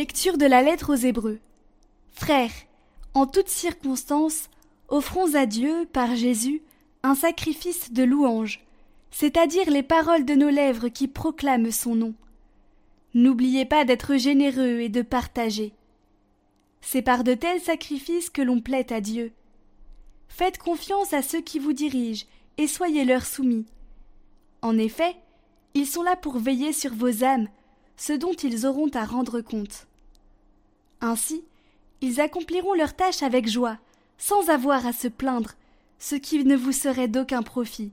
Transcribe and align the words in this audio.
Lecture 0.00 0.38
de 0.38 0.46
la 0.46 0.62
lettre 0.62 0.94
aux 0.94 0.96
Hébreux. 0.96 1.40
Frères, 2.10 2.54
en 3.12 3.26
toutes 3.26 3.50
circonstances, 3.50 4.48
offrons 4.88 5.34
à 5.34 5.44
Dieu, 5.44 5.86
par 5.92 6.16
Jésus, 6.16 6.62
un 7.02 7.14
sacrifice 7.14 7.92
de 7.92 8.02
louange, 8.02 8.64
c'est-à-dire 9.10 9.68
les 9.70 9.82
paroles 9.82 10.24
de 10.24 10.32
nos 10.32 10.48
lèvres 10.48 10.88
qui 10.88 11.06
proclament 11.06 11.70
son 11.70 11.96
nom. 11.96 12.14
N'oubliez 13.12 13.66
pas 13.66 13.84
d'être 13.84 14.16
généreux 14.16 14.80
et 14.80 14.88
de 14.88 15.02
partager. 15.02 15.74
C'est 16.80 17.02
par 17.02 17.22
de 17.22 17.34
tels 17.34 17.60
sacrifices 17.60 18.30
que 18.30 18.40
l'on 18.40 18.62
plaît 18.62 18.90
à 18.94 19.02
Dieu. 19.02 19.32
Faites 20.28 20.56
confiance 20.56 21.12
à 21.12 21.20
ceux 21.20 21.42
qui 21.42 21.58
vous 21.58 21.74
dirigent 21.74 22.24
et 22.56 22.68
soyez 22.68 23.04
leur 23.04 23.26
soumis. 23.26 23.66
En 24.62 24.78
effet, 24.78 25.14
ils 25.74 25.86
sont 25.86 26.02
là 26.02 26.16
pour 26.16 26.38
veiller 26.38 26.72
sur 26.72 26.94
vos 26.94 27.22
âmes, 27.22 27.48
ce 27.98 28.14
dont 28.14 28.32
ils 28.32 28.64
auront 28.64 28.88
à 28.94 29.04
rendre 29.04 29.42
compte. 29.42 29.88
Ainsi, 31.00 31.44
ils 32.00 32.20
accompliront 32.20 32.74
leur 32.74 32.94
tâche 32.94 33.22
avec 33.22 33.48
joie, 33.48 33.78
sans 34.18 34.50
avoir 34.50 34.86
à 34.86 34.92
se 34.92 35.08
plaindre, 35.08 35.52
ce 35.98 36.14
qui 36.14 36.44
ne 36.44 36.56
vous 36.56 36.72
serait 36.72 37.08
d'aucun 37.08 37.42
profit. 37.42 37.92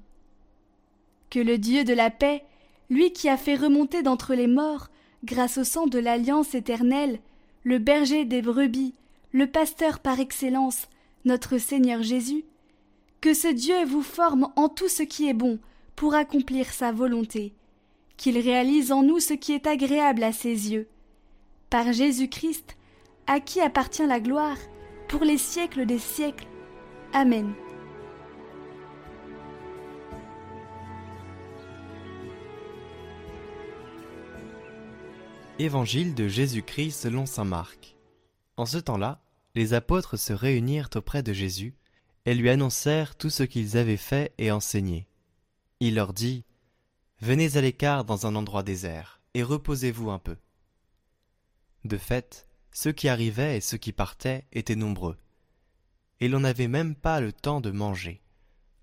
Que 1.29 1.39
le 1.39 1.57
Dieu 1.57 1.83
de 1.83 1.93
la 1.93 2.09
paix, 2.09 2.43
lui 2.89 3.11
qui 3.11 3.27
a 3.29 3.37
fait 3.37 3.55
remonter 3.55 4.01
d'entre 4.01 4.33
les 4.33 4.47
morts, 4.47 4.89
grâce 5.23 5.57
au 5.57 5.63
sang 5.63 5.87
de 5.87 5.99
l'alliance 5.99 6.55
éternelle, 6.55 7.19
le 7.63 7.79
berger 7.79 8.23
des 8.23 8.41
brebis, 8.41 8.93
le 9.33 9.47
pasteur 9.47 9.99
par 9.99 10.19
excellence, 10.19 10.87
notre 11.25 11.57
Seigneur 11.57 12.01
Jésus, 12.01 12.45
que 13.19 13.33
ce 13.33 13.47
Dieu 13.49 13.83
vous 13.85 14.03
forme 14.03 14.49
en 14.55 14.69
tout 14.69 14.87
ce 14.87 15.03
qui 15.03 15.27
est 15.27 15.33
bon 15.33 15.59
pour 15.95 16.15
accomplir 16.15 16.71
sa 16.71 16.91
volonté, 16.91 17.53
qu'il 18.15 18.37
réalise 18.37 18.91
en 18.91 19.03
nous 19.03 19.19
ce 19.19 19.33
qui 19.33 19.51
est 19.51 19.67
agréable 19.67 20.23
à 20.23 20.31
ses 20.31 20.71
yeux. 20.71 20.87
Par 21.69 21.91
Jésus-Christ, 21.91 22.76
à 23.27 23.39
qui 23.39 23.61
appartient 23.61 24.07
la 24.07 24.19
gloire, 24.19 24.57
pour 25.07 25.23
les 25.23 25.37
siècles 25.37 25.85
des 25.85 25.99
siècles. 25.99 26.47
Amen. 27.13 27.53
Évangile 35.59 36.13
de 36.13 36.27
Jésus-Christ 36.27 36.91
selon 36.91 37.25
saint 37.25 37.43
Marc. 37.43 37.95
En 38.57 38.65
ce 38.65 38.77
temps-là, 38.77 39.21
les 39.55 39.73
apôtres 39.73 40.17
se 40.17 40.31
réunirent 40.31 40.89
auprès 40.95 41.23
de 41.23 41.33
Jésus 41.33 41.73
et 42.25 42.35
lui 42.35 42.49
annoncèrent 42.49 43.15
tout 43.15 43.29
ce 43.29 43.43
qu'ils 43.43 43.77
avaient 43.77 43.97
fait 43.97 44.33
et 44.37 44.51
enseigné. 44.51 45.07
Il 45.79 45.95
leur 45.95 46.13
dit 46.13 46.43
Venez 47.21 47.57
à 47.57 47.61
l'écart 47.61 48.05
dans 48.05 48.27
un 48.27 48.35
endroit 48.35 48.63
désert 48.63 49.19
et 49.33 49.41
reposez-vous 49.41 50.11
un 50.11 50.19
peu. 50.19 50.37
De 51.85 51.97
fait, 51.97 52.46
ceux 52.79 52.91
qui 52.91 53.09
arrivaient 53.09 53.57
et 53.57 53.61
ceux 53.61 53.79
qui 53.79 53.91
partaient 53.91 54.45
étaient 54.51 54.75
nombreux, 54.75 55.17
et 56.19 56.27
l'on 56.27 56.41
n'avait 56.41 56.67
même 56.67 56.93
pas 56.93 57.19
le 57.19 57.33
temps 57.33 57.59
de 57.59 57.71
manger. 57.71 58.21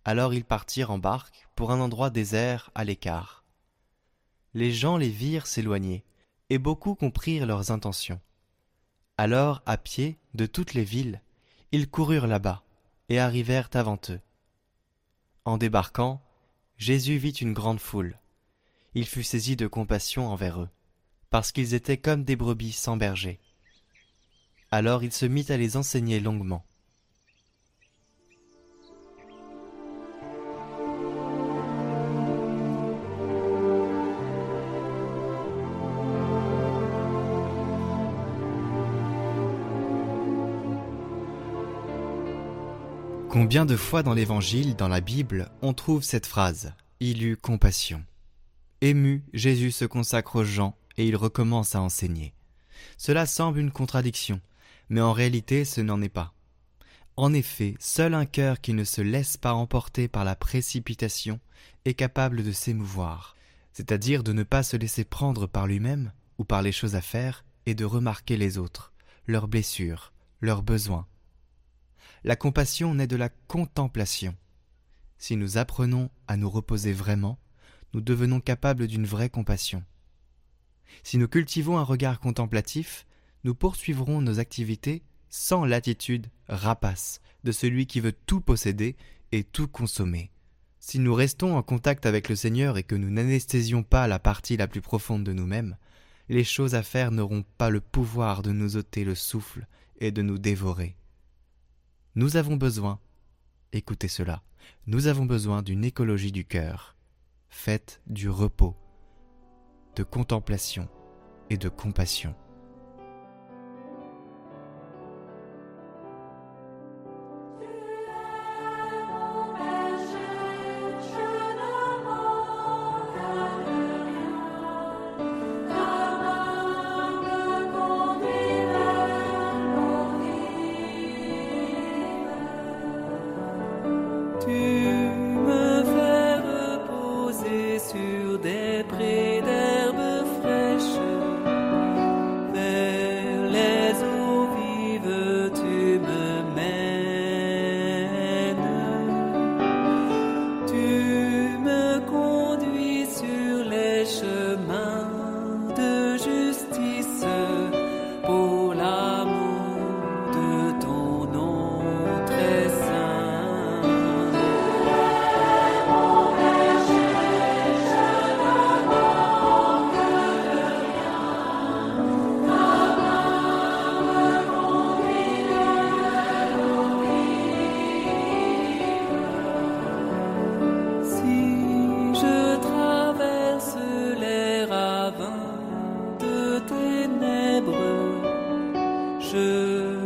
Alors 0.04 0.34
ils 0.34 0.44
partirent 0.44 0.90
en 0.90 0.98
barque 0.98 1.46
pour 1.54 1.70
un 1.70 1.78
endroit 1.78 2.10
désert 2.10 2.72
à 2.74 2.82
l'écart. 2.82 3.44
Les 4.52 4.72
gens 4.72 4.96
les 4.96 5.10
virent 5.10 5.46
s'éloigner 5.46 6.04
et 6.50 6.58
beaucoup 6.58 6.96
comprirent 6.96 7.46
leurs 7.46 7.70
intentions. 7.70 8.20
Alors, 9.16 9.62
à 9.64 9.76
pied, 9.76 10.18
de 10.34 10.46
toutes 10.46 10.74
les 10.74 10.82
villes, 10.82 11.22
ils 11.70 11.88
coururent 11.88 12.26
là-bas, 12.26 12.64
et 13.08 13.20
arrivèrent 13.20 13.70
avant 13.74 14.00
eux. 14.10 14.20
En 15.44 15.56
débarquant, 15.56 16.20
Jésus 16.78 17.18
vit 17.18 17.30
une 17.30 17.52
grande 17.52 17.78
foule. 17.78 18.18
Il 18.94 19.06
fut 19.06 19.22
saisi 19.22 19.54
de 19.54 19.68
compassion 19.68 20.26
envers 20.26 20.62
eux, 20.62 20.70
parce 21.30 21.52
qu'ils 21.52 21.74
étaient 21.74 21.98
comme 21.98 22.24
des 22.24 22.34
brebis 22.34 22.72
sans 22.72 22.96
berger. 22.96 23.38
Alors 24.76 25.04
il 25.04 25.12
se 25.12 25.24
mit 25.24 25.46
à 25.50 25.56
les 25.56 25.76
enseigner 25.76 26.18
longuement. 26.18 26.64
Combien 43.30 43.64
de 43.64 43.76
fois 43.76 44.02
dans 44.02 44.12
l'Évangile, 44.12 44.74
dans 44.74 44.88
la 44.88 45.00
Bible, 45.00 45.52
on 45.62 45.72
trouve 45.72 46.02
cette 46.02 46.26
phrase 46.26 46.72
Il 46.98 47.22
eut 47.22 47.36
compassion. 47.36 48.02
Ému, 48.80 49.22
Jésus 49.32 49.70
se 49.70 49.84
consacre 49.84 50.34
aux 50.34 50.44
gens 50.44 50.76
et 50.96 51.06
il 51.06 51.14
recommence 51.14 51.76
à 51.76 51.80
enseigner. 51.80 52.34
Cela 52.98 53.26
semble 53.26 53.60
une 53.60 53.70
contradiction, 53.70 54.40
mais 54.88 55.00
en 55.00 55.12
réalité 55.12 55.64
ce 55.64 55.80
n'en 55.80 56.02
est 56.02 56.08
pas. 56.08 56.34
En 57.16 57.32
effet, 57.32 57.76
seul 57.78 58.14
un 58.14 58.26
cœur 58.26 58.60
qui 58.60 58.72
ne 58.74 58.84
se 58.84 59.00
laisse 59.00 59.36
pas 59.36 59.54
emporter 59.54 60.08
par 60.08 60.24
la 60.24 60.34
précipitation 60.34 61.38
est 61.84 61.94
capable 61.94 62.42
de 62.42 62.52
s'émouvoir, 62.52 63.36
c'est-à-dire 63.72 64.24
de 64.24 64.32
ne 64.32 64.42
pas 64.42 64.62
se 64.62 64.76
laisser 64.76 65.04
prendre 65.04 65.46
par 65.46 65.66
lui-même 65.66 66.12
ou 66.38 66.44
par 66.44 66.62
les 66.62 66.72
choses 66.72 66.96
à 66.96 67.00
faire 67.00 67.44
et 67.66 67.74
de 67.74 67.84
remarquer 67.84 68.36
les 68.36 68.58
autres, 68.58 68.92
leurs 69.26 69.48
blessures, 69.48 70.12
leurs 70.40 70.62
besoins, 70.62 71.06
la 72.24 72.36
compassion 72.36 72.94
naît 72.94 73.06
de 73.06 73.16
la 73.16 73.28
contemplation. 73.28 74.34
Si 75.18 75.36
nous 75.36 75.58
apprenons 75.58 76.10
à 76.26 76.38
nous 76.38 76.48
reposer 76.48 76.94
vraiment, 76.94 77.38
nous 77.92 78.00
devenons 78.00 78.40
capables 78.40 78.86
d'une 78.86 79.04
vraie 79.04 79.28
compassion. 79.28 79.84
Si 81.02 81.18
nous 81.18 81.28
cultivons 81.28 81.78
un 81.78 81.82
regard 81.82 82.20
contemplatif, 82.20 83.06
nous 83.44 83.54
poursuivrons 83.54 84.20
nos 84.20 84.40
activités 84.40 85.02
sans 85.28 85.64
l'attitude 85.64 86.28
rapace 86.48 87.20
de 87.44 87.52
celui 87.52 87.86
qui 87.86 88.00
veut 88.00 88.12
tout 88.12 88.40
posséder 88.40 88.96
et 89.32 89.44
tout 89.44 89.68
consommer. 89.68 90.30
Si 90.78 90.98
nous 90.98 91.14
restons 91.14 91.56
en 91.56 91.62
contact 91.62 92.06
avec 92.06 92.28
le 92.28 92.36
Seigneur 92.36 92.76
et 92.76 92.82
que 92.82 92.94
nous 92.94 93.10
n'anesthésions 93.10 93.82
pas 93.82 94.06
la 94.06 94.18
partie 94.18 94.56
la 94.56 94.68
plus 94.68 94.80
profonde 94.80 95.24
de 95.24 95.32
nous-mêmes, 95.32 95.76
les 96.28 96.44
choses 96.44 96.74
à 96.74 96.82
faire 96.82 97.10
n'auront 97.10 97.44
pas 97.58 97.70
le 97.70 97.80
pouvoir 97.80 98.42
de 98.42 98.52
nous 98.52 98.76
ôter 98.76 99.04
le 99.04 99.14
souffle 99.14 99.66
et 99.98 100.10
de 100.10 100.22
nous 100.22 100.38
dévorer. 100.38 100.96
Nous 102.14 102.36
avons 102.36 102.56
besoin, 102.56 103.00
écoutez 103.72 104.08
cela, 104.08 104.42
nous 104.86 105.06
avons 105.06 105.26
besoin 105.26 105.62
d'une 105.62 105.84
écologie 105.84 106.32
du 106.32 106.44
cœur, 106.44 106.96
faite 107.48 108.00
du 108.06 108.28
repos, 108.28 108.76
de 109.96 110.02
contemplation 110.02 110.88
et 111.50 111.56
de 111.56 111.68
compassion. 111.68 112.34
是 189.34 190.03